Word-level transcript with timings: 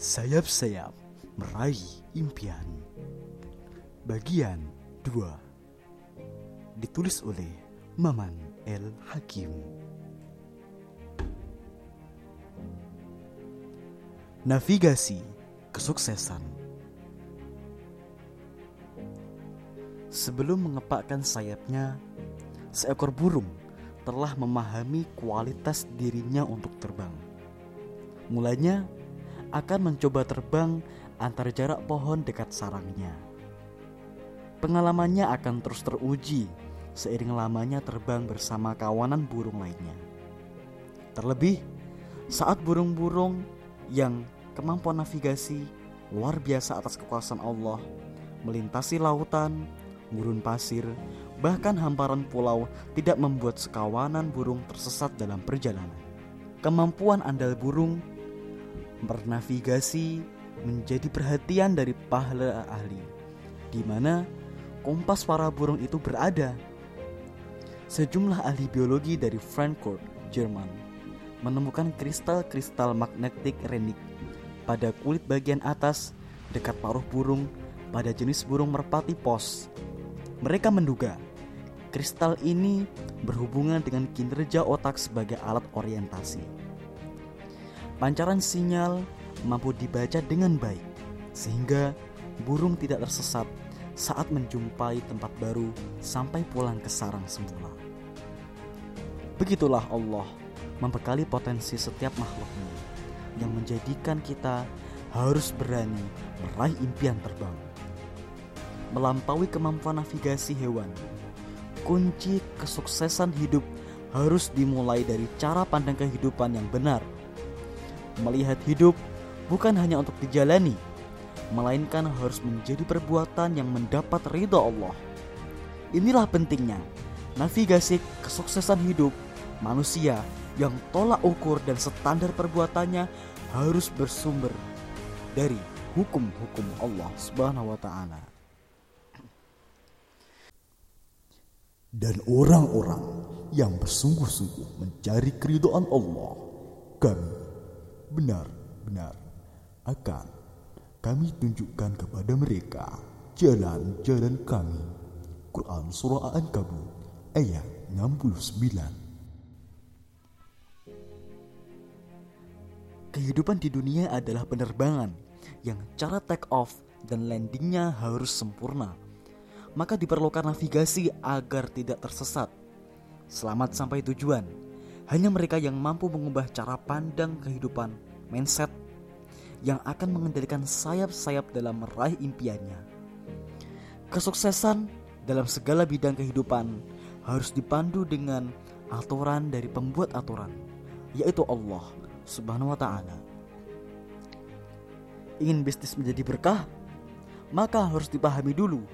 Sayap-sayap 0.00 0.96
meraih 1.36 2.00
impian. 2.16 2.64
Bagian 4.08 4.56
2 5.04 6.80
Ditulis 6.80 7.20
oleh 7.20 7.52
Maman 8.00 8.32
El 8.64 8.96
Hakim. 9.12 9.52
Navigasi 14.48 15.20
kesuksesan. 15.68 16.40
Sebelum 20.08 20.64
mengepakkan 20.64 21.20
sayapnya, 21.20 22.00
seekor 22.72 23.12
burung 23.12 23.52
telah 24.08 24.32
memahami 24.32 25.04
kualitas 25.12 25.84
dirinya 26.00 26.40
untuk 26.48 26.72
terbang. 26.80 27.12
Mulanya 28.32 28.88
akan 29.50 29.92
mencoba 29.92 30.22
terbang 30.26 30.82
antar 31.20 31.50
jarak 31.52 31.82
pohon 31.84 32.22
dekat 32.24 32.50
sarangnya. 32.54 33.12
Pengalamannya 34.62 35.28
akan 35.28 35.64
terus 35.64 35.84
teruji 35.84 36.46
seiring 36.94 37.32
lamanya 37.32 37.80
terbang 37.80 38.26
bersama 38.26 38.74
kawanan 38.76 39.24
burung 39.24 39.62
lainnya. 39.62 39.96
Terlebih 41.16 41.62
saat 42.30 42.60
burung-burung 42.62 43.42
yang 43.90 44.22
kemampuan 44.54 45.00
navigasi 45.02 45.66
luar 46.14 46.38
biasa 46.38 46.78
atas 46.78 46.98
kekuasaan 46.98 47.42
Allah 47.42 47.78
melintasi 48.44 48.96
lautan, 48.96 49.68
gurun 50.12 50.40
pasir, 50.40 50.84
bahkan 51.40 51.76
hamparan 51.76 52.24
pulau 52.28 52.66
tidak 52.96 53.16
membuat 53.20 53.60
sekawanan 53.60 54.28
burung 54.32 54.60
tersesat 54.68 55.12
dalam 55.16 55.40
perjalanan. 55.44 55.96
Kemampuan 56.60 57.24
andal 57.24 57.56
burung 57.56 58.00
bernavigasi 59.04 60.20
menjadi 60.64 61.08
perhatian 61.08 61.72
dari 61.72 61.96
pahala 62.08 62.64
ahli, 62.68 63.00
di 63.72 63.80
mana 63.84 64.24
kompas 64.84 65.24
para 65.24 65.48
burung 65.48 65.80
itu 65.80 65.96
berada. 65.96 66.52
Sejumlah 67.90 68.46
ahli 68.46 68.70
biologi 68.70 69.18
dari 69.18 69.40
Frankfurt, 69.40 69.98
Jerman, 70.30 70.68
menemukan 71.42 71.90
kristal-kristal 71.98 72.94
magnetik 72.94 73.56
renik 73.66 73.98
pada 74.68 74.94
kulit 75.02 75.24
bagian 75.26 75.58
atas 75.66 76.14
dekat 76.54 76.76
paruh 76.78 77.02
burung 77.10 77.48
pada 77.90 78.14
jenis 78.14 78.46
burung 78.46 78.70
merpati 78.70 79.18
pos 79.18 79.66
mereka 80.38 80.70
menduga 80.70 81.18
kristal 81.90 82.38
ini 82.40 82.86
berhubungan 83.26 83.82
dengan 83.82 84.06
kinerja 84.14 84.62
otak 84.62 84.96
sebagai 84.96 85.36
alat 85.42 85.66
orientasi. 85.74 86.69
Pancaran 88.00 88.40
sinyal 88.40 89.04
mampu 89.44 89.76
dibaca 89.76 90.24
dengan 90.24 90.56
baik, 90.56 90.80
sehingga 91.36 91.92
burung 92.48 92.72
tidak 92.80 93.04
tersesat 93.04 93.44
saat 93.92 94.32
menjumpai 94.32 95.04
tempat 95.04 95.28
baru 95.36 95.68
sampai 96.00 96.40
pulang 96.48 96.80
ke 96.80 96.88
sarang 96.88 97.28
semula. 97.28 97.68
Begitulah 99.36 99.84
Allah 99.92 100.24
membekali 100.80 101.28
potensi 101.28 101.76
setiap 101.76 102.16
makhluknya 102.16 102.72
yang 103.36 103.52
menjadikan 103.52 104.24
kita 104.24 104.64
harus 105.12 105.52
berani 105.52 106.00
meraih 106.40 106.76
impian 106.80 107.20
terbang 107.20 107.52
melampaui 108.90 109.46
kemampuan 109.46 110.02
navigasi 110.02 110.54
hewan. 110.58 110.90
Kunci 111.86 112.42
kesuksesan 112.60 113.32
hidup 113.38 113.64
harus 114.10 114.50
dimulai 114.52 115.06
dari 115.06 115.24
cara 115.38 115.62
pandang 115.62 115.96
kehidupan 115.96 116.58
yang 116.58 116.66
benar. 116.68 117.00
Melihat 118.20 118.60
hidup 118.68 118.92
bukan 119.48 119.72
hanya 119.76 120.00
untuk 120.00 120.14
dijalani, 120.20 120.76
melainkan 121.52 122.06
harus 122.20 122.38
menjadi 122.44 122.84
perbuatan 122.84 123.56
yang 123.56 123.68
mendapat 123.68 124.20
ridho 124.30 124.60
Allah. 124.60 124.94
Inilah 125.90 126.28
pentingnya 126.28 126.78
navigasi 127.34 127.98
kesuksesan 128.22 128.78
hidup 128.86 129.14
manusia 129.64 130.20
yang 130.58 130.74
tolak 130.92 131.22
ukur 131.24 131.62
dan 131.64 131.78
standar 131.80 132.30
perbuatannya 132.36 133.08
harus 133.56 133.88
bersumber 133.94 134.52
dari 135.34 135.58
hukum-hukum 135.96 136.66
Allah 136.84 137.10
Subhanahu 137.16 137.74
wa 137.74 137.78
taala. 137.80 138.30
dan 141.90 142.22
orang-orang 142.30 143.02
yang 143.50 143.74
bersungguh-sungguh 143.82 144.78
mencari 144.78 145.34
keridhaan 145.42 145.90
Allah 145.90 146.32
kami 147.02 147.49
benar-benar 148.10 149.14
akan 149.86 150.26
kami 151.00 151.32
tunjukkan 151.38 151.96
kepada 151.96 152.32
mereka 152.36 152.86
jalan-jalan 153.38 154.36
kami 154.44 154.82
Quran 155.54 155.88
Surah 155.94 156.34
Al-Ankabut 156.34 156.90
ayat 157.38 157.64
69 157.94 158.76
Kehidupan 163.10 163.58
di 163.58 163.66
dunia 163.70 164.06
adalah 164.14 164.46
penerbangan 164.46 165.10
yang 165.66 165.82
cara 165.98 166.22
take 166.22 166.46
off 166.54 166.78
dan 167.06 167.26
landingnya 167.26 167.90
harus 167.90 168.30
sempurna 168.30 168.94
maka 169.74 169.94
diperlukan 169.94 170.42
navigasi 170.42 171.14
agar 171.22 171.70
tidak 171.70 172.02
tersesat. 172.02 172.50
Selamat 173.30 173.74
sampai 173.78 174.02
tujuan. 174.02 174.42
Hanya 175.10 175.26
mereka 175.26 175.58
yang 175.58 175.74
mampu 175.74 176.06
mengubah 176.06 176.46
cara 176.54 176.78
pandang 176.78 177.34
kehidupan, 177.42 177.90
mindset, 178.30 178.70
yang 179.66 179.82
akan 179.82 180.14
mengendalikan 180.14 180.62
sayap-sayap 180.62 181.50
dalam 181.50 181.82
meraih 181.82 182.14
impiannya. 182.22 182.78
Kesuksesan 184.06 184.86
dalam 185.26 185.50
segala 185.50 185.82
bidang 185.82 186.14
kehidupan 186.14 186.78
harus 187.26 187.50
dipandu 187.50 188.06
dengan 188.06 188.54
aturan 188.88 189.50
dari 189.50 189.66
pembuat 189.66 190.14
aturan, 190.14 190.50
yaitu 191.18 191.42
Allah 191.50 191.84
Subhanahu 192.22 192.70
wa 192.70 192.78
taala. 192.78 193.18
Ingin 195.42 195.66
bisnis 195.66 195.98
menjadi 195.98 196.22
berkah, 196.22 196.70
maka 197.50 197.82
harus 197.82 198.06
dipahami 198.06 198.54
dulu 198.54 198.86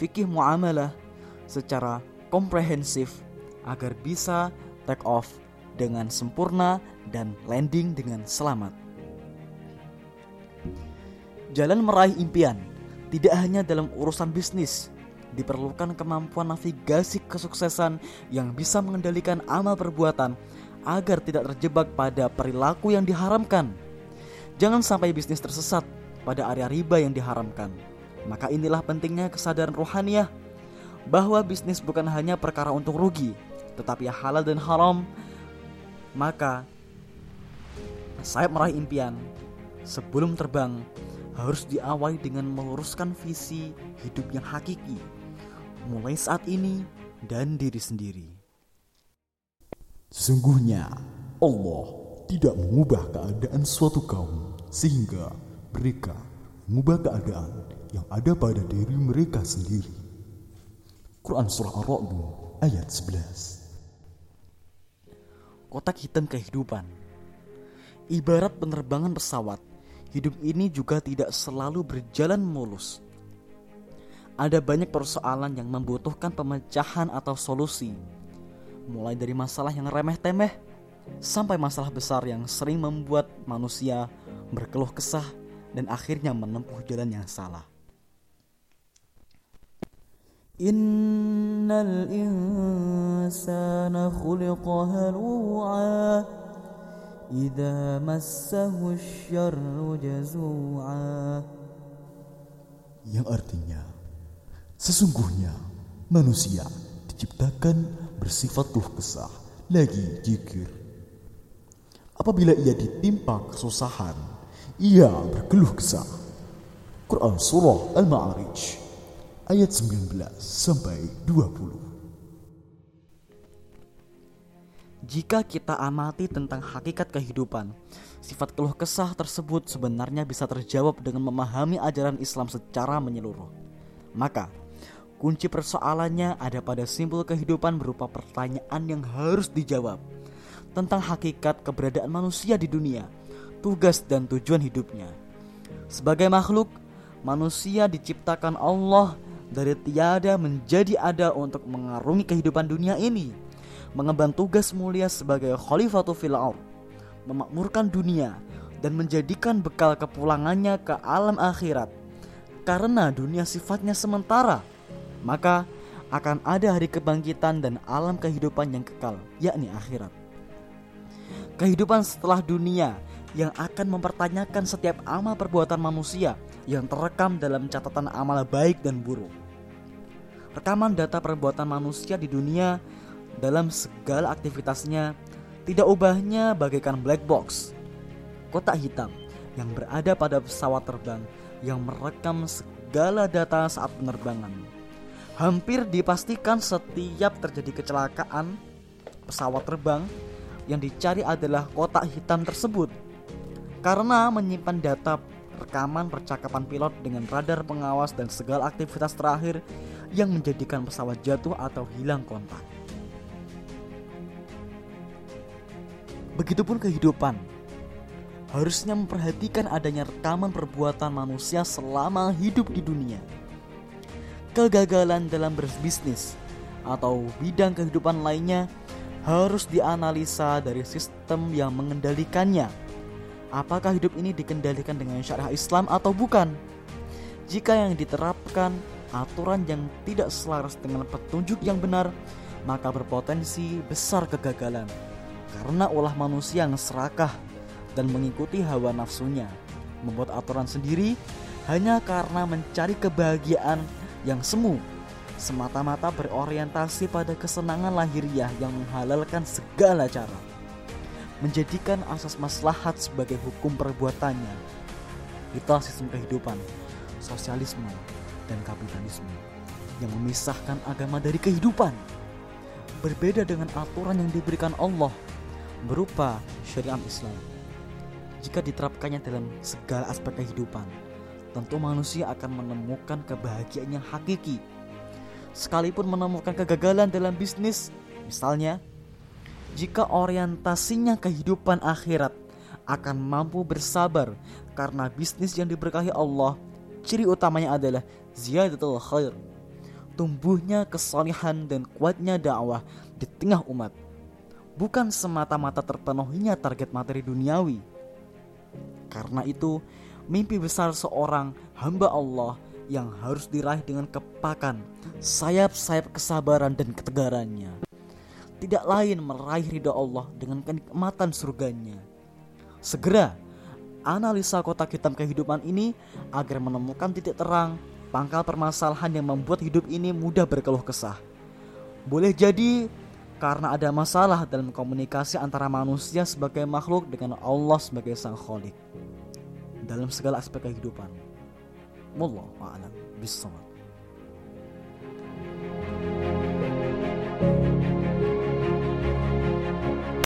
fikih 0.00 0.24
muamalah 0.24 0.96
secara 1.44 2.00
komprehensif 2.32 3.20
agar 3.68 3.92
bisa 4.00 4.48
take 4.90 5.06
off 5.06 5.38
dengan 5.78 6.10
sempurna 6.10 6.82
dan 7.14 7.38
landing 7.46 7.94
dengan 7.94 8.26
selamat. 8.26 8.74
Jalan 11.54 11.86
meraih 11.86 12.18
impian 12.18 12.58
tidak 13.14 13.34
hanya 13.38 13.62
dalam 13.62 13.86
urusan 13.94 14.34
bisnis, 14.34 14.90
diperlukan 15.38 15.94
kemampuan 15.94 16.50
navigasi 16.50 17.22
kesuksesan 17.30 18.02
yang 18.34 18.50
bisa 18.50 18.82
mengendalikan 18.82 19.38
amal 19.46 19.78
perbuatan 19.78 20.34
agar 20.82 21.22
tidak 21.22 21.54
terjebak 21.54 21.86
pada 21.94 22.26
perilaku 22.26 22.90
yang 22.90 23.06
diharamkan. 23.06 23.70
Jangan 24.58 24.82
sampai 24.82 25.14
bisnis 25.14 25.38
tersesat 25.38 25.86
pada 26.26 26.50
area 26.50 26.66
riba 26.66 26.98
yang 26.98 27.14
diharamkan 27.14 27.70
maka 28.28 28.52
inilah 28.52 28.84
pentingnya 28.84 29.32
kesadaran 29.32 29.72
rohaniah 29.72 30.28
bahwa 31.08 31.40
bisnis 31.40 31.80
bukan 31.80 32.04
hanya 32.04 32.36
perkara 32.36 32.68
untuk 32.68 32.98
rugi, 33.00 33.32
tetapi 33.78 34.10
halal 34.10 34.42
dan 34.42 34.58
haram. 34.58 35.06
Maka 36.16 36.66
saya 38.20 38.50
meraih 38.50 38.74
impian 38.74 39.14
sebelum 39.86 40.34
terbang 40.34 40.82
harus 41.38 41.64
diawali 41.64 42.20
dengan 42.20 42.44
meluruskan 42.44 43.16
visi 43.16 43.72
hidup 44.04 44.28
yang 44.34 44.44
hakiki 44.44 44.98
mulai 45.88 46.12
saat 46.12 46.44
ini 46.44 46.84
dan 47.24 47.56
diri 47.56 47.80
sendiri. 47.80 48.28
Sesungguhnya 50.10 50.90
Allah 51.40 51.84
tidak 52.28 52.54
mengubah 52.58 53.10
keadaan 53.14 53.62
suatu 53.64 54.04
kaum 54.04 54.58
sehingga 54.68 55.32
mereka 55.72 56.14
mengubah 56.68 57.02
keadaan 57.02 57.52
yang 57.90 58.06
ada 58.10 58.34
pada 58.38 58.62
diri 58.66 58.94
mereka 58.94 59.42
sendiri. 59.42 59.90
Quran 61.20 61.50
Surah 61.50 61.74
Ar-Ra'd 61.82 62.10
ayat 62.62 62.86
11 62.86 63.59
Kotak 65.70 66.02
hitam 66.02 66.26
kehidupan 66.26 66.82
Ibarat 68.10 68.58
penerbangan 68.58 69.14
pesawat, 69.14 69.62
hidup 70.10 70.34
ini 70.42 70.66
juga 70.66 70.98
tidak 70.98 71.30
selalu 71.30 71.86
berjalan 71.86 72.42
mulus. 72.42 72.98
Ada 74.34 74.58
banyak 74.58 74.90
persoalan 74.90 75.54
yang 75.54 75.70
membutuhkan 75.70 76.34
pemecahan 76.34 77.06
atau 77.14 77.38
solusi. 77.38 77.94
Mulai 78.90 79.14
dari 79.14 79.30
masalah 79.30 79.70
yang 79.70 79.86
remeh-temeh 79.86 80.50
sampai 81.22 81.54
masalah 81.54 81.94
besar 81.94 82.26
yang 82.26 82.50
sering 82.50 82.82
membuat 82.82 83.30
manusia 83.46 84.10
berkeluh 84.50 84.90
kesah 84.90 85.30
dan 85.70 85.86
akhirnya 85.86 86.34
menempuh 86.34 86.82
jalan 86.90 87.14
yang 87.14 87.30
salah. 87.30 87.62
إن 90.60 91.72
الإنسان 93.29 93.95
خلق 94.11 94.65
هلوعا 94.67 96.25
إذا 97.31 97.99
مسه 97.99 98.77
الشر 98.97 99.97
جزوعا 100.01 101.43
yang 103.05 103.25
artinya 103.29 103.85
sesungguhnya 104.81 105.53
manusia 106.09 106.65
diciptakan 107.05 107.85
bersifat 108.17 108.73
keluh 108.73 108.89
kesah 108.97 109.29
lagi 109.69 110.25
jikir 110.25 110.65
apabila 112.17 112.57
ia 112.57 112.73
ditimpa 112.73 113.53
kesusahan 113.53 114.17
ia 114.81 115.13
berkeluh 115.29 115.77
kesah 115.77 116.09
Quran 117.05 117.37
Surah 117.37 117.93
Al-Ma'arij 117.93 118.81
ayat 119.53 119.69
19 119.69 120.17
sampai 120.41 120.97
20 121.29 121.88
Jika 125.10 125.42
kita 125.42 125.74
amati 125.74 126.30
tentang 126.30 126.62
hakikat 126.62 127.10
kehidupan, 127.10 127.74
sifat 128.22 128.54
keluh 128.54 128.70
kesah 128.78 129.10
tersebut 129.18 129.66
sebenarnya 129.66 130.22
bisa 130.22 130.46
terjawab 130.46 131.02
dengan 131.02 131.26
memahami 131.26 131.82
ajaran 131.82 132.14
Islam 132.22 132.46
secara 132.46 133.02
menyeluruh. 133.02 133.50
Maka, 134.14 134.46
kunci 135.18 135.50
persoalannya 135.50 136.38
ada 136.38 136.62
pada 136.62 136.86
simpul 136.86 137.26
kehidupan 137.26 137.74
berupa 137.82 138.06
pertanyaan 138.06 138.82
yang 138.86 139.02
harus 139.02 139.50
dijawab 139.50 139.98
tentang 140.78 141.02
hakikat 141.02 141.58
keberadaan 141.66 142.06
manusia 142.06 142.54
di 142.54 142.70
dunia, 142.70 143.02
tugas 143.66 144.06
dan 144.06 144.30
tujuan 144.30 144.62
hidupnya. 144.62 145.10
Sebagai 145.90 146.30
makhluk, 146.30 146.70
manusia 147.26 147.90
diciptakan 147.90 148.54
Allah 148.54 149.18
dari 149.50 149.74
tiada 149.74 150.38
menjadi 150.38 151.02
ada 151.02 151.34
untuk 151.34 151.66
mengarungi 151.66 152.22
kehidupan 152.30 152.70
dunia 152.70 152.94
ini 152.94 153.49
mengemban 153.92 154.30
tugas 154.30 154.70
mulia 154.70 155.10
sebagai 155.10 155.54
khalifatul 155.58 156.14
fil 156.14 156.36
memakmurkan 157.26 157.90
dunia 157.90 158.38
dan 158.80 158.96
menjadikan 158.96 159.60
bekal 159.60 159.92
kepulangannya 159.94 160.80
ke 160.80 160.96
alam 161.04 161.36
akhirat. 161.36 161.92
Karena 162.64 163.12
dunia 163.12 163.44
sifatnya 163.44 163.92
sementara, 163.92 164.64
maka 165.24 165.68
akan 166.10 166.42
ada 166.42 166.74
hari 166.74 166.90
kebangkitan 166.90 167.62
dan 167.62 167.74
alam 167.86 168.18
kehidupan 168.18 168.72
yang 168.74 168.84
kekal, 168.84 169.16
yakni 169.38 169.70
akhirat. 169.70 170.10
Kehidupan 171.60 172.02
setelah 172.02 172.40
dunia 172.40 172.96
yang 173.36 173.54
akan 173.54 173.86
mempertanyakan 173.86 174.66
setiap 174.66 174.98
amal 175.06 175.38
perbuatan 175.38 175.78
manusia 175.78 176.34
yang 176.66 176.88
terekam 176.90 177.38
dalam 177.38 177.70
catatan 177.70 178.10
amal 178.10 178.42
baik 178.42 178.82
dan 178.82 178.98
buruk. 178.98 179.30
Rekaman 180.50 180.98
data 180.98 181.22
perbuatan 181.22 181.62
manusia 181.62 182.18
di 182.18 182.26
dunia 182.26 182.82
dalam 183.38 183.70
segala 183.70 184.34
aktivitasnya 184.34 185.14
tidak 185.68 185.86
ubahnya 185.86 186.56
bagaikan 186.56 186.98
black 186.98 187.22
box, 187.30 187.70
kotak 188.50 188.74
hitam 188.82 189.12
yang 189.54 189.70
berada 189.70 190.18
pada 190.18 190.42
pesawat 190.42 190.82
terbang 190.82 191.22
yang 191.62 191.78
merekam 191.78 192.48
segala 192.48 193.30
data 193.30 193.70
saat 193.70 193.92
penerbangan. 194.00 194.50
Hampir 195.38 195.86
dipastikan 195.86 196.58
setiap 196.60 197.38
terjadi 197.40 197.80
kecelakaan 197.80 198.58
pesawat 199.24 199.62
terbang 199.64 200.02
yang 200.68 200.82
dicari 200.82 201.24
adalah 201.24 201.64
kotak 201.70 202.04
hitam 202.12 202.44
tersebut 202.44 202.90
karena 203.80 204.28
menyimpan 204.28 204.76
data 204.82 205.16
rekaman 205.60 206.08
percakapan 206.08 206.64
pilot 206.64 206.92
dengan 207.04 207.24
radar 207.28 207.64
pengawas 207.64 208.12
dan 208.16 208.28
segala 208.32 208.68
aktivitas 208.68 209.12
terakhir 209.12 209.60
yang 210.10 210.32
menjadikan 210.32 210.84
pesawat 210.84 211.20
jatuh 211.20 211.54
atau 211.56 211.84
hilang 212.00 212.24
kontak. 212.24 212.60
Begitupun 216.40 216.80
kehidupan 216.80 217.36
harusnya 218.56 218.96
memperhatikan 218.96 219.68
adanya 219.68 220.08
rekaman 220.08 220.48
perbuatan 220.48 221.12
manusia 221.12 221.60
selama 221.68 222.32
hidup 222.32 222.72
di 222.72 222.80
dunia. 222.80 223.20
Kegagalan 224.56 225.28
dalam 225.28 225.52
berbisnis 225.52 226.32
atau 226.80 227.28
bidang 227.44 227.76
kehidupan 227.76 228.24
lainnya 228.24 228.72
harus 229.28 229.68
dianalisa 229.68 230.64
dari 230.64 230.80
sistem 230.80 231.52
yang 231.52 231.76
mengendalikannya. 231.76 232.72
Apakah 233.52 233.92
hidup 234.00 234.16
ini 234.16 234.32
dikendalikan 234.32 234.96
dengan 234.96 235.20
syariah 235.20 235.52
Islam 235.52 235.92
atau 235.92 236.16
bukan? 236.16 236.56
Jika 237.52 237.76
yang 237.76 237.92
diterapkan 238.00 238.72
aturan 239.12 239.68
yang 239.68 239.84
tidak 240.08 240.32
selaras 240.32 240.80
dengan 240.80 241.04
petunjuk 241.04 241.60
yang 241.60 241.76
benar, 241.76 242.08
maka 242.64 242.88
berpotensi 242.88 243.84
besar 243.84 244.24
kegagalan 244.24 244.88
karena 245.54 245.90
ulah 245.90 246.14
manusia 246.14 246.62
yang 246.62 246.78
serakah 246.78 247.32
dan 247.98 248.06
mengikuti 248.06 248.62
hawa 248.62 248.94
nafsunya, 248.94 249.50
membuat 250.06 250.30
aturan 250.30 250.66
sendiri 250.66 251.18
hanya 251.66 251.98
karena 252.02 252.46
mencari 252.46 252.94
kebahagiaan 252.96 253.82
yang 254.22 254.40
semu, 254.40 254.78
semata-mata 255.40 256.12
berorientasi 256.12 257.08
pada 257.08 257.32
kesenangan 257.32 257.92
lahiriah 257.94 258.50
yang 258.60 258.70
menghalalkan 258.70 259.42
segala 259.42 260.06
cara, 260.06 260.38
menjadikan 261.40 262.00
asas 262.12 262.36
maslahat 262.36 262.96
sebagai 263.00 263.40
hukum 263.40 263.74
perbuatannya. 263.74 264.54
Itulah 265.56 265.82
sistem 265.82 266.06
kehidupan, 266.14 266.54
sosialisme, 267.18 267.90
dan 268.46 268.58
kapitalisme 268.62 269.30
yang 269.98 270.10
memisahkan 270.20 270.80
agama 270.88 271.20
dari 271.20 271.36
kehidupan. 271.36 271.92
Berbeda 273.00 273.48
dengan 273.48 273.68
aturan 273.72 274.20
yang 274.20 274.28
diberikan 274.28 274.76
Allah 274.76 275.12
berupa 275.88 276.40
syariat 276.66 277.00
Islam. 277.06 277.36
Jika 278.40 278.64
diterapkannya 278.64 279.20
dalam 279.20 279.44
segala 279.60 280.08
aspek 280.08 280.40
kehidupan, 280.40 280.84
tentu 281.52 281.76
manusia 281.76 282.28
akan 282.32 282.64
menemukan 282.64 283.20
kebahagiaan 283.28 284.00
yang 284.00 284.04
hakiki. 284.04 284.56
Sekalipun 285.52 286.08
menemukan 286.08 286.56
kegagalan 286.56 287.10
dalam 287.10 287.36
bisnis, 287.36 287.92
misalnya, 288.24 288.80
jika 289.76 290.08
orientasinya 290.08 291.20
kehidupan 291.20 291.84
akhirat 291.84 292.32
akan 292.88 293.16
mampu 293.18 293.62
bersabar 293.62 294.34
karena 294.72 295.12
bisnis 295.12 295.54
yang 295.58 295.68
diberkahi 295.68 296.10
Allah, 296.10 296.56
ciri 297.04 297.28
utamanya 297.28 297.76
adalah 297.76 298.02
ziyadatul 298.32 298.96
khair, 298.98 299.34
tumbuhnya 300.16 300.88
kesalihan 300.88 301.66
dan 301.68 301.84
kuatnya 301.98 302.40
dakwah 302.40 302.80
di 303.20 303.28
tengah 303.28 303.60
umat 303.68 303.92
bukan 304.80 305.12
semata-mata 305.12 305.84
terpenuhinya 305.84 306.56
target 306.56 306.88
materi 306.88 307.20
duniawi. 307.20 307.84
Karena 309.12 309.44
itu, 309.44 309.84
mimpi 310.24 310.56
besar 310.56 310.96
seorang 310.96 311.52
hamba 311.76 312.08
Allah 312.08 312.56
yang 312.88 313.12
harus 313.20 313.44
diraih 313.44 313.84
dengan 313.84 314.08
kepakan, 314.08 314.80
sayap-sayap 315.20 316.16
kesabaran 316.16 316.72
dan 316.72 316.96
ketegarannya. 316.96 317.76
Tidak 318.56 318.88
lain 318.88 319.20
meraih 319.20 319.68
ridha 319.68 319.92
Allah 319.92 320.24
dengan 320.32 320.64
kenikmatan 320.64 321.36
surganya. 321.36 322.00
Segera 322.80 323.36
analisa 324.00 324.64
kotak 324.64 324.96
hitam 324.96 325.12
kehidupan 325.12 325.60
ini 325.60 325.92
agar 326.32 326.56
menemukan 326.56 327.12
titik 327.12 327.36
terang 327.36 327.76
pangkal 328.08 328.40
permasalahan 328.40 329.12
yang 329.12 329.28
membuat 329.28 329.60
hidup 329.60 329.84
ini 329.92 330.08
mudah 330.12 330.48
berkeluh 330.48 330.80
kesah. 330.80 331.20
Boleh 332.08 332.32
jadi 332.32 332.88
karena 333.40 333.72
ada 333.72 333.88
masalah 333.88 334.44
dalam 334.44 334.68
komunikasi 334.68 335.40
antara 335.40 335.64
manusia 335.72 336.28
sebagai 336.28 336.68
makhluk 336.68 337.08
dengan 337.08 337.40
Allah 337.40 337.80
sebagai 337.80 338.12
sang 338.12 338.36
kholik 338.36 338.76
dalam 339.88 340.12
segala 340.12 340.38
aspek 340.38 340.60
kehidupan. 340.60 341.08
Wallahu 342.20 342.60
a'lam 342.60 342.92
bissawab. 343.16 343.69